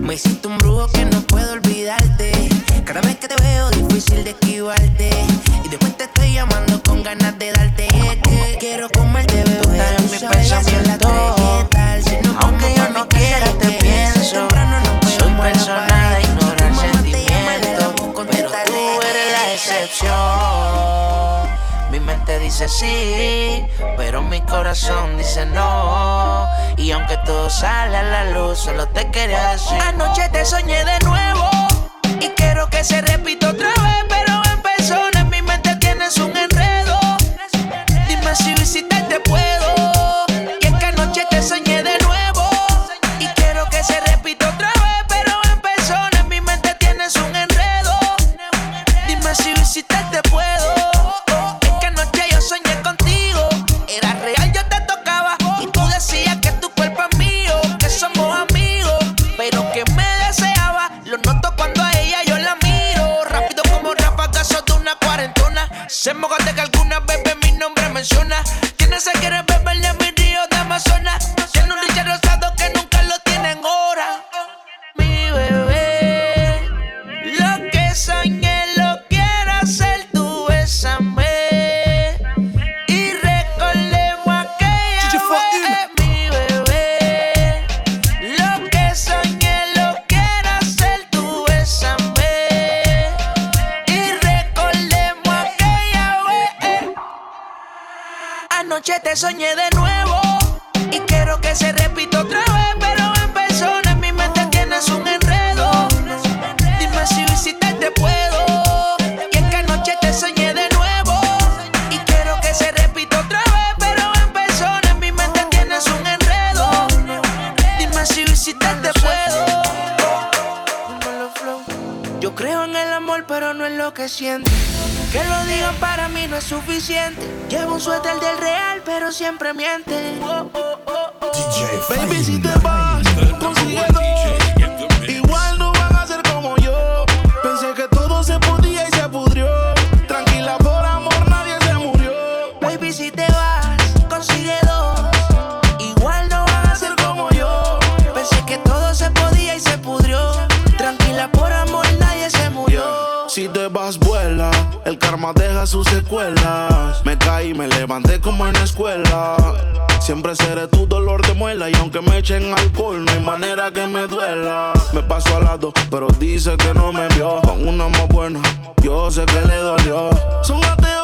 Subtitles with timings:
[0.00, 2.32] Me hiciste un brujo que no puedo olvidarte.
[2.84, 5.10] Cada vez que te veo, difícil de esquivarte.
[5.64, 7.88] Y después te estoy llamando con ganas de darte.
[7.94, 9.82] Y es que quiero comerte, bebé.
[10.10, 11.36] Mi pensamiento.
[12.04, 14.48] Si no Aunque yo no quiera, te pienso.
[15.18, 17.94] Soy persona de ignorar sentimientos.
[18.30, 20.14] Pero tú eres la excepción.
[21.90, 23.64] Mi mente dice sí,
[23.96, 26.48] pero mi corazón dice no.
[26.76, 31.48] Y aunque todo sale a la luz, solo Anoche te soñé de nuevo
[32.20, 33.73] y quiero que se repita otra vez.
[126.44, 127.22] suficiente.
[127.48, 130.18] Llevo un suéter del real, pero siempre miente.
[130.22, 131.88] Oh, oh, oh, oh.
[131.88, 133.02] Baby, si te vas,
[133.40, 133.82] consigue
[162.24, 164.72] echen alcohol, no hay manera que me duela.
[164.94, 167.42] Me paso al lado, pero dice que no me vio.
[167.42, 168.40] Con una más buena,
[168.82, 170.08] yo sé que le dolió.
[170.42, 171.03] Son ateos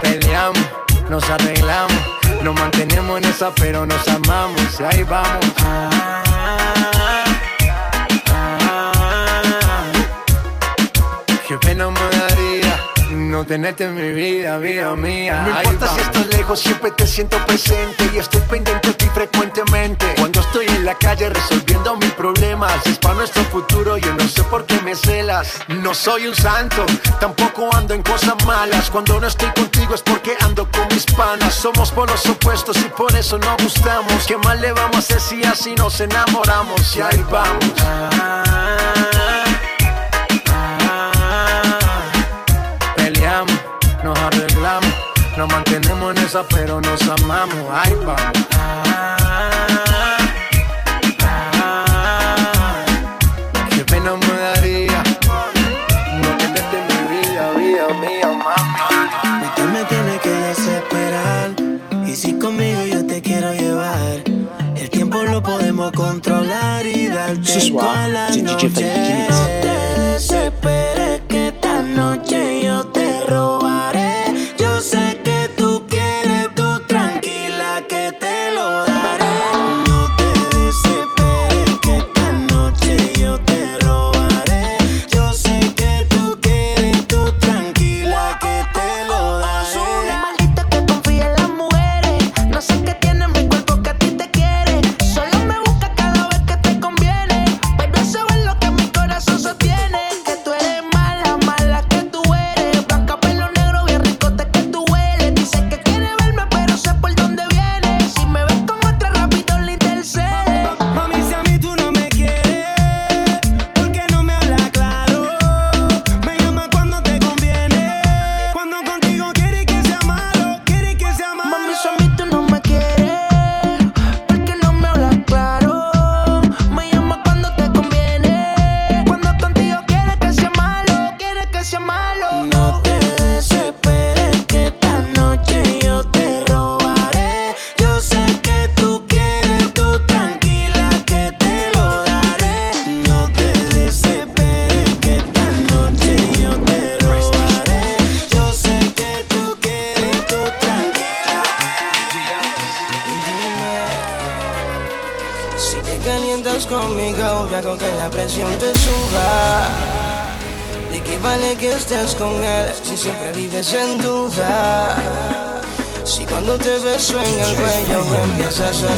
[0.00, 0.58] Peleamos,
[1.08, 1.96] nos arreglamos,
[2.42, 6.19] nos mantenemos en esa, pero nos amamos y ahí vamos.
[13.50, 15.42] Tenerte en mi vida, vida mía.
[15.42, 20.06] No importa si estás lejos, siempre te siento presente y estoy pendiente de ti frecuentemente.
[20.20, 24.44] Cuando estoy en la calle resolviendo mis problemas, es para nuestro futuro, yo no sé
[24.44, 25.58] por qué me celas.
[25.66, 26.86] No soy un santo,
[27.18, 28.88] tampoco ando en cosas malas.
[28.88, 31.52] Cuando no estoy contigo es porque ando con mis panas.
[31.52, 34.28] Somos por los opuestos y por eso no gustamos.
[34.28, 36.96] ¿Qué mal le vamos a hacer si así nos enamoramos?
[36.96, 37.64] Y ahí vamos.
[39.02, 39.09] nos
[45.40, 47.66] Nos mantenemos en esa, pero nos amamos.
[47.72, 49.19] Ay, vamos.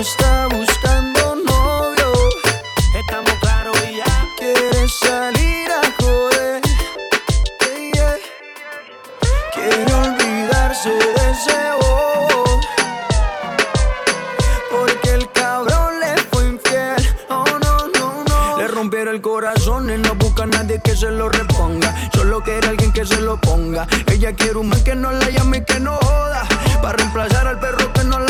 [0.00, 2.12] está buscando novio.
[2.94, 4.06] Estamos claros y ya.
[4.88, 6.62] Salir a joder.
[9.54, 12.60] Quiere olvidarse de ese bobo.
[14.70, 17.16] Porque el cabrón le fue infiel.
[17.28, 18.58] Oh no, no, no.
[18.58, 21.94] Le rompieron el corazón y no busca a nadie que se lo reponga.
[22.14, 23.86] Solo quiere alguien que se lo ponga.
[24.06, 26.46] Ella quiere un man que no la llame y que no joda.
[26.80, 28.29] Para reemplazar al perro que no la.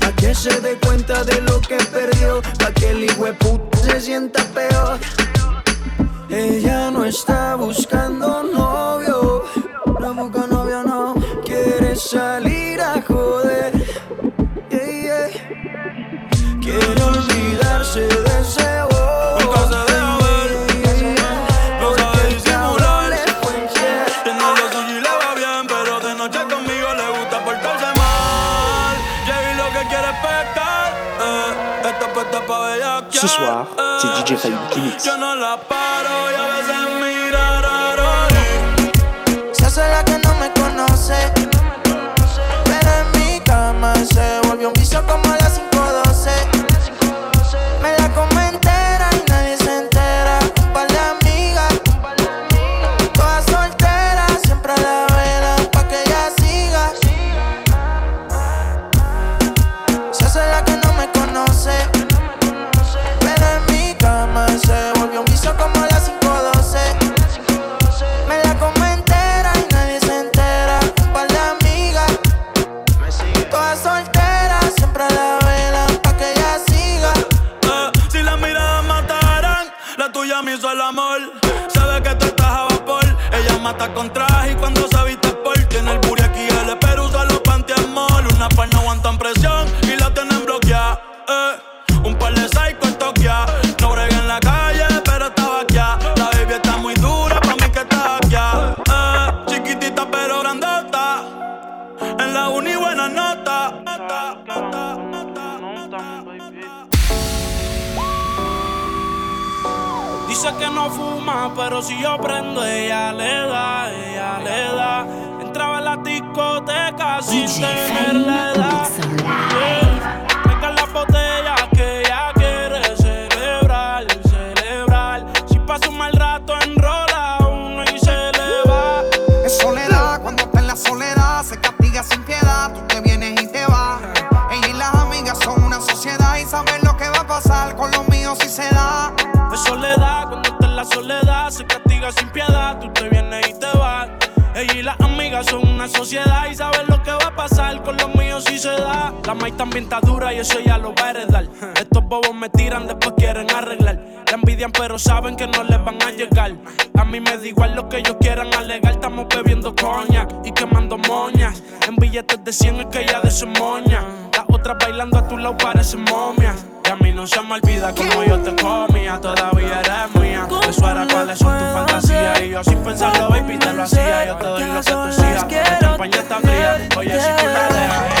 [0.21, 4.99] que se dé cuenta de lo que perdió, pa' que el puto se sienta peor.
[6.29, 9.43] Ella no está buscando novio,
[9.99, 13.71] no busca novio, no quiere salir a joder.
[14.69, 16.59] Yeah, yeah.
[16.61, 17.30] Quiere
[33.21, 33.67] Ce soir,
[33.99, 35.05] c'est Eh, DJ Fayou qui mixe.
[35.05, 38.09] Yo no la paro y a veces mira raro.
[39.53, 41.40] Se hace la que no me conoce.
[80.53, 81.19] Hizo el amor.
[81.67, 83.05] Sabe que tú estás a vapor.
[83.31, 84.87] Ella mata con traje y cuando
[111.81, 115.05] pero si yo prendo, ella le da, ella le da.
[115.41, 119.00] Entraba en la discoteca sin tener la edad.
[149.25, 151.45] La maíz también está dura y eso ya lo va a heredar.
[151.79, 153.99] Estos bobos me tiran, después quieren arreglar.
[154.25, 156.53] La envidian, pero saben que no les van a llegar.
[156.97, 158.93] A mí me da igual lo que ellos quieran alegar.
[158.93, 161.61] Estamos bebiendo coña y quemando moñas.
[161.87, 164.03] En billetes de 100 es que ya de su moña.
[164.33, 166.65] Las otras bailando a tu lado parecen momias.
[166.85, 170.47] Y a mí no se me olvida como yo te comía, todavía eres mía.
[170.67, 172.41] Eso era cuáles son tus fantasías.
[172.41, 174.25] Y yo sin pensarlo, baby, te lo hacía.
[174.25, 176.89] Yo te doy lo que tú champaña está fría.
[176.97, 178.20] Oye, si tú la dejas,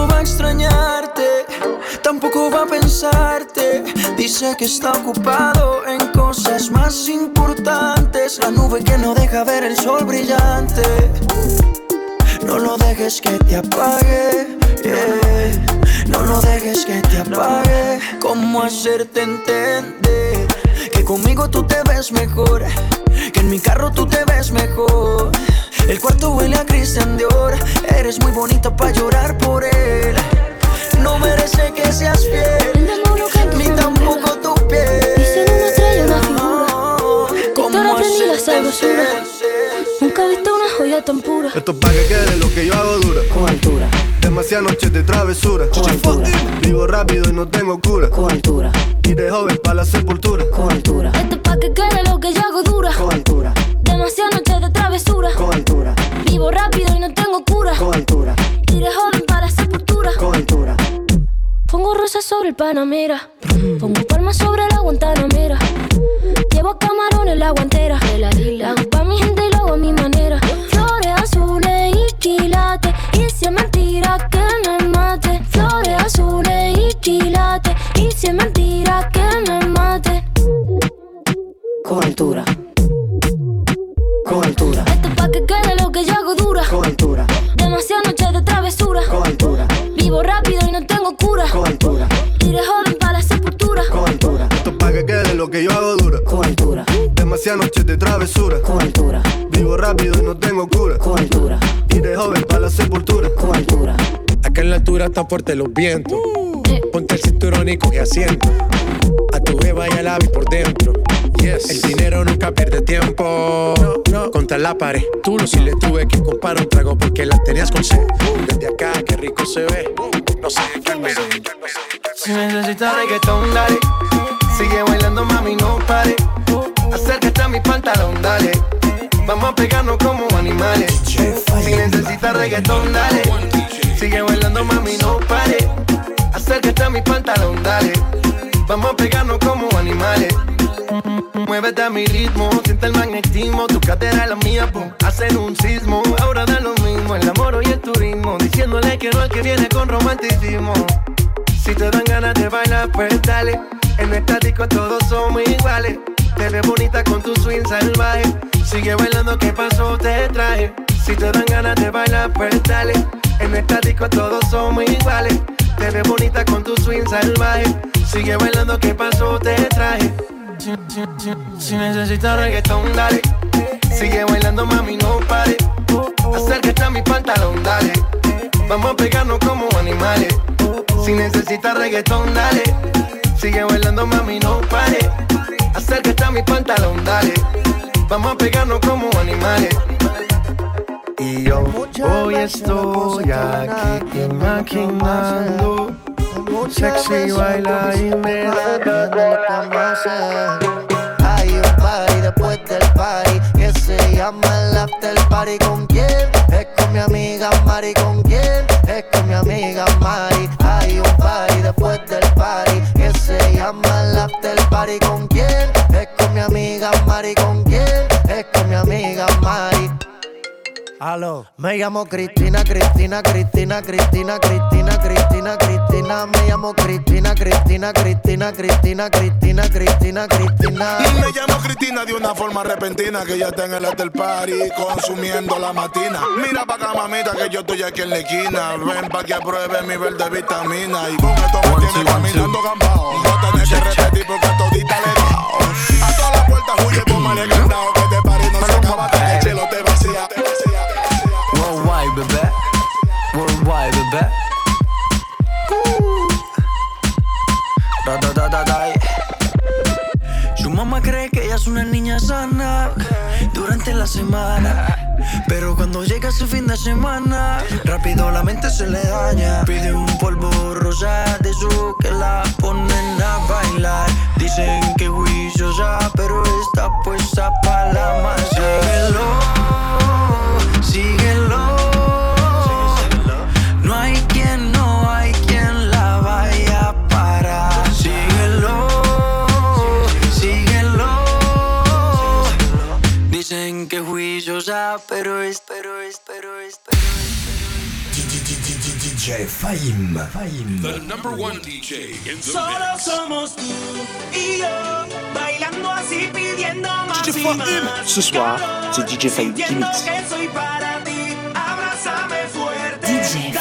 [0.00, 1.44] no va a extrañarte,
[2.02, 3.84] tampoco va a pensarte.
[4.16, 8.38] Dice que está ocupado en cosas más importantes.
[8.42, 10.82] La nube que no deja ver el sol brillante.
[12.46, 14.58] No lo dejes que te apague.
[16.06, 18.00] No lo dejes que te apague.
[18.20, 20.46] ¿Cómo hacerte entender?
[20.94, 22.64] Que conmigo tú te ves mejor.
[23.32, 25.30] Que en mi carro tú te ves mejor.
[25.88, 27.54] El cuarto huele a Christian Dior.
[27.96, 30.16] Eres muy bonita para llorar por él.
[31.00, 32.88] No merece que seas fiel.
[33.56, 35.00] Ni tampoco tu piel.
[35.16, 37.52] Dice una estrella, una figura.
[37.54, 39.24] ¿Cómo aprendí la sabrosura.
[40.00, 41.48] Nunca he visto una joya tan pura.
[41.54, 43.20] Esto es pa' que quede lo que yo hago dura.
[43.34, 43.88] Con altura.
[44.20, 45.66] Demasiadas noches de travesura.
[45.68, 46.28] Con altura.
[46.62, 48.08] Vivo rápido y no tengo cura.
[48.08, 48.72] Con altura.
[49.02, 50.44] Y de joven pa' la sepultura.
[50.50, 51.12] Con altura.
[51.14, 52.92] Esto es pa' que quede lo que yo hago dura.
[52.94, 53.52] Con altura.
[53.82, 54.49] Demasiadas noches
[54.90, 55.30] travesura.
[55.36, 55.94] Con altura.
[56.26, 57.74] Vivo rápido y no tengo cura.
[57.78, 58.34] Con altura.
[58.66, 60.10] De joven para la sepultura.
[60.18, 60.76] Con altura.
[61.66, 63.30] Pongo rosas sobre el Panamera.
[63.78, 65.58] Pongo palmas sobre la Guantanamera.
[66.52, 68.00] Llevo camarones la guantera.
[68.18, 68.30] La
[97.90, 98.60] de travesura.
[98.62, 99.20] Con altura.
[99.50, 100.96] Vivo rápido y no tengo cura.
[100.96, 101.58] Con altura.
[101.88, 103.28] Y de joven pa' la sepultura.
[103.34, 103.96] Con altura.
[104.44, 106.16] Acá en la altura están fuertes los vientos.
[106.92, 108.48] Ponte el cinturón y coge asiento.
[109.32, 110.92] A tu beba y al ave por dentro.
[111.42, 111.68] Yes.
[111.70, 113.74] El dinero nunca pierde tiempo.
[114.10, 115.02] No, Contra la pared.
[115.24, 118.06] Tú no si le tuve que comprar un trago porque las tenías con sed.
[118.46, 119.92] Desde acá, qué rico se ve.
[120.40, 121.22] No sé qué pero.
[122.14, 123.78] Si necesitas reggaetón, dale.
[124.56, 126.14] Sigue bailando, mami, no pare.
[127.70, 128.50] Pantalón, dale.
[129.28, 130.90] Vamos a pegarnos como animales.
[131.04, 133.22] Si necesitas reggaetón, dale.
[133.96, 135.56] Sigue bailando, mami, no pare.
[136.34, 137.92] Acércate a mi pantalón, dale.
[138.66, 140.34] Vamos a pegarnos como animales.
[141.46, 143.68] Muévete a mi ritmo, siente el magnetismo.
[143.68, 146.02] Tu cadera es la mía, pum, hacen un sismo.
[146.22, 148.36] Ahora da lo mismo, el amor y el turismo.
[148.38, 150.72] Diciéndole que no al que viene con romanticismo.
[151.62, 153.60] Si te dan ganas de bailar, pues dale.
[153.98, 156.09] En esta disco todos somos iguales.
[156.40, 158.22] Te ves bonita con tu swing salvaje.
[158.64, 159.98] Sigue bailando, ¿qué pasó?
[159.98, 160.72] Te traje.
[161.04, 162.94] Si te dan ganas de bailar, pues dale.
[163.40, 165.38] En esta disco todos somos iguales.
[165.76, 167.64] Te ves bonita con tu swing salvaje.
[168.06, 169.38] Sigue bailando, ¿qué pasó?
[169.38, 170.14] Te traje.
[170.56, 173.20] Si, si, si, si necesitas reggaetón, dale.
[173.94, 175.58] Sigue bailando, mami, no pare.
[176.34, 177.92] Acércate a mi pantalón, dale.
[178.66, 180.34] Vamos a pegarnos como animales.
[181.04, 182.62] Si necesitas reggaetón, dale.
[183.38, 185.00] Sigue bailando, mami, no pare.
[185.80, 187.32] Acércate a mi pantalón, dale.
[188.06, 189.74] Vamos a pegarnos como animales.
[191.18, 191.64] Y yo
[192.04, 195.96] hoy estoy aquí imaginando.
[196.70, 198.78] Sexy baila y me da
[201.24, 205.58] Hay un party después del party que se llama el after party.
[205.58, 206.28] ¿Con quién?
[206.52, 207.94] Es con mi amiga Mari.
[207.94, 208.66] ¿Con quién?
[208.86, 210.48] Es con mi amiga Mari.
[210.62, 214.59] Hay un party después del party que se llama el after
[216.40, 217.34] mi amiga Mari.
[217.34, 217.84] ¿Con quién?
[218.28, 219.90] Es con mi amiga Mari.
[220.98, 221.46] Aló.
[221.56, 226.26] Me llamo Cristina, Cristina, Cristina, Cristina, Cristina, Cristina, Cristina.
[226.26, 230.98] Me llamo Cristina, Cristina, Cristina, Cristina, Cristina, Cristina, Cristina.
[231.20, 235.58] Me llamo Cristina de una forma repentina que ya está en el hotel party consumiendo
[235.58, 236.20] la matina.
[236.36, 238.76] Mira pa' acá, mamita, que yo estoy aquí en la esquina.
[238.76, 241.08] Ven pa' que apruebe mi verde vitamina.
[241.10, 243.22] Y con esto me tiene caminando gambao.
[243.24, 245.20] No tenés que repetir porque todita le he
[247.46, 247.70] no.
[251.54, 252.50] Worldwide, bebé.
[253.34, 254.28] Worldwide, bebé.
[260.56, 262.90] Su mamá cree que ella es una niña sana
[263.54, 264.99] durante la semana.
[265.48, 269.64] Pero cuando llega su fin de semana, rápido la mente se le daña.
[269.64, 274.08] Pide un polvo rosa de su que la ponen a bailar.
[274.36, 275.08] Dicen que
[275.78, 278.46] ya, pero está puesta para la masa.
[278.82, 279.26] Síguelo,
[280.82, 281.69] síguelo.
[298.98, 300.18] DJ Fahim.
[300.32, 300.82] Fahim.
[300.82, 303.62] The number one DJ Solo somos tú
[304.34, 307.44] y yo, bailando así, pidiendo más DJ
[308.04, 308.58] Ce soir,
[308.92, 309.54] c'est DJ qui.
[313.04, 313.52] DJ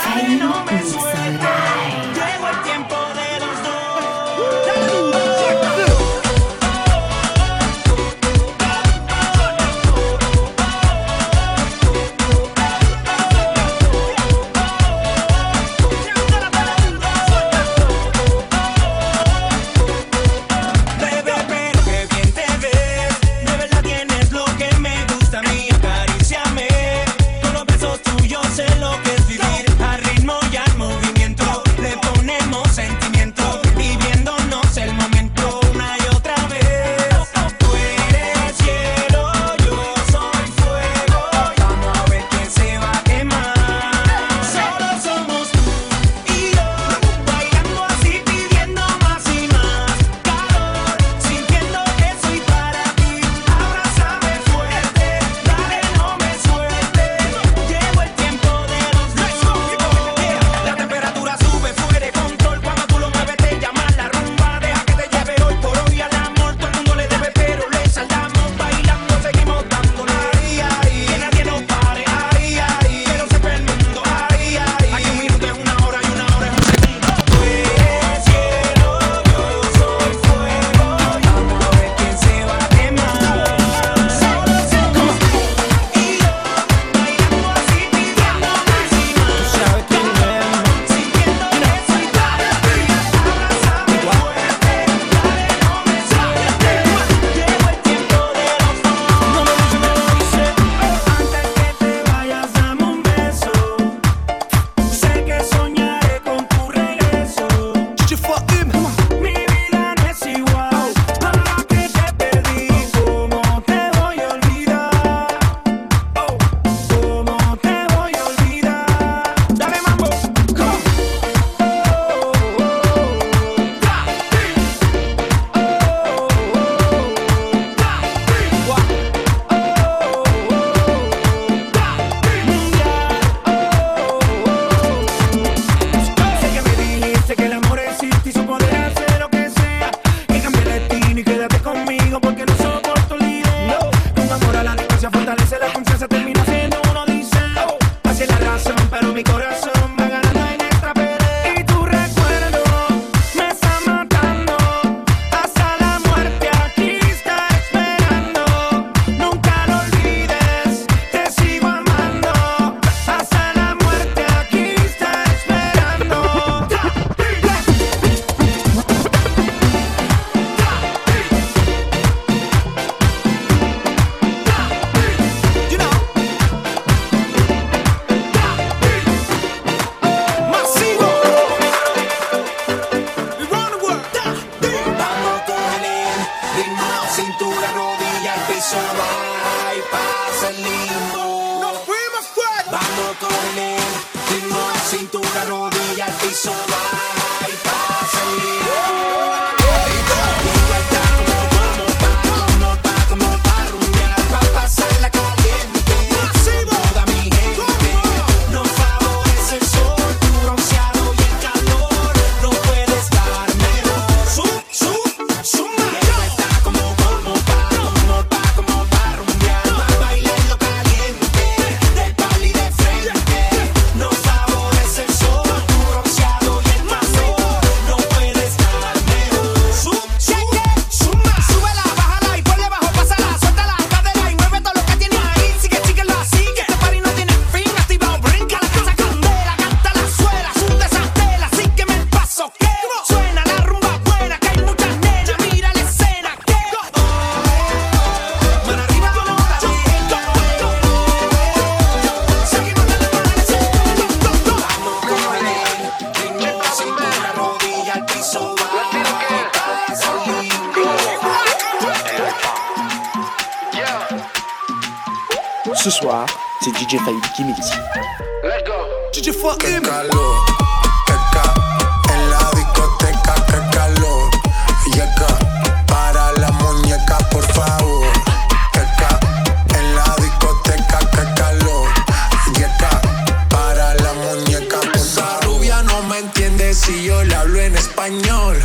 [267.40, 267.72] Qui mixe.
[268.44, 268.76] Let's go.
[269.14, 269.82] DJ Faïd.
[269.88, 270.36] calor,
[272.14, 274.30] en la discoteca, que calor.
[274.92, 275.32] Llega
[275.88, 278.08] para la muñeca, por favor.
[279.78, 281.88] en la discoteca, que calor.
[282.58, 282.94] Llega
[283.50, 288.58] para la muñeca, por Esa rubia no me entiende si yo le hablo en español.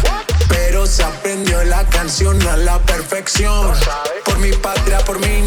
[0.49, 3.73] Pero se aprendió la canción a la perfección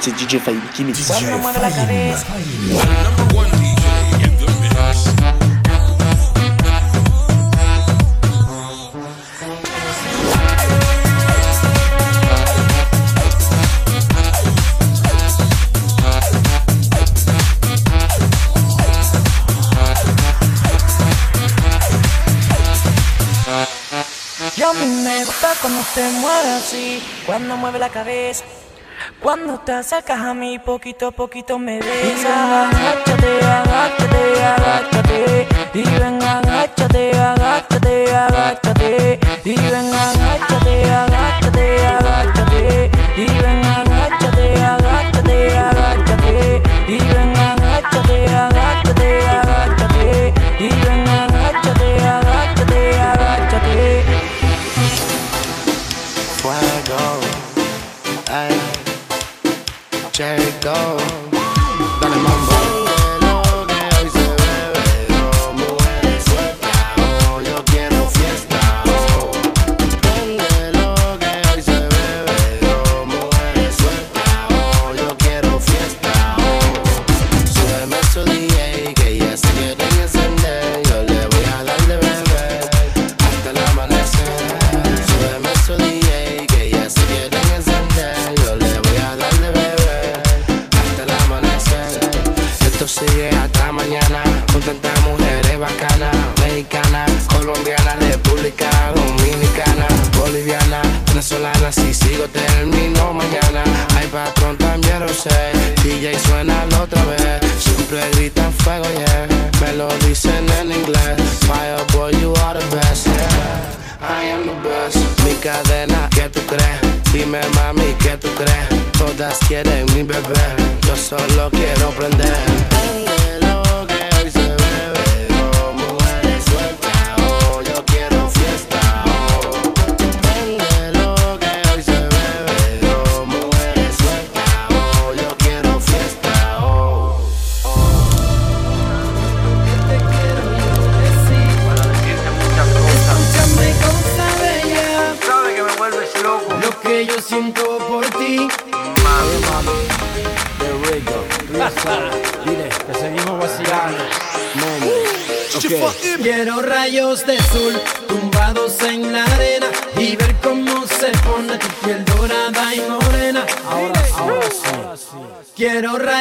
[0.00, 1.10] C'est DJ Faïd qui mixe.
[24.56, 28.44] Y a mí me gusta cuando te mueve así, cuando mueve la cabeza.
[29.22, 32.26] Cuando te acercas a mí, poquito a poquito me besas.
[32.26, 35.48] Agáchate, agáchate, agáchate.
[35.74, 39.20] Y ven, agáchate, agáchate, agáchate.
[39.44, 42.90] Y ven, agáchate, agáchate, agáchate.
[43.16, 46.62] Y ven, agáchate, agáchate, agáchate.
[46.88, 47.59] Y ven, agáchate,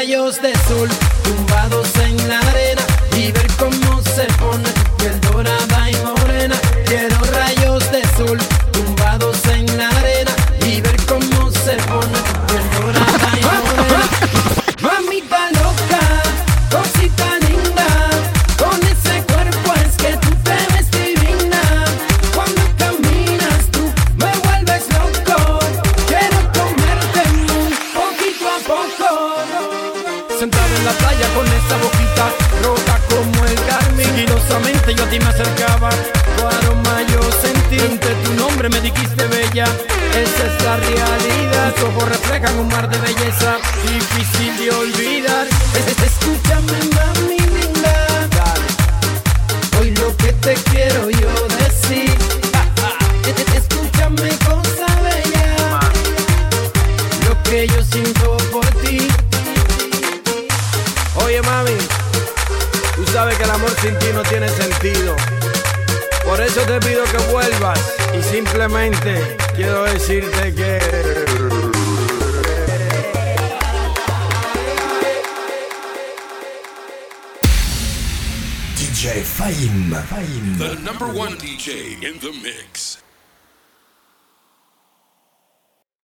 [0.09, 0.89] de sol.
[40.69, 41.73] la realidad.
[41.75, 43.58] Sus ojos reflejan un mar de belleza.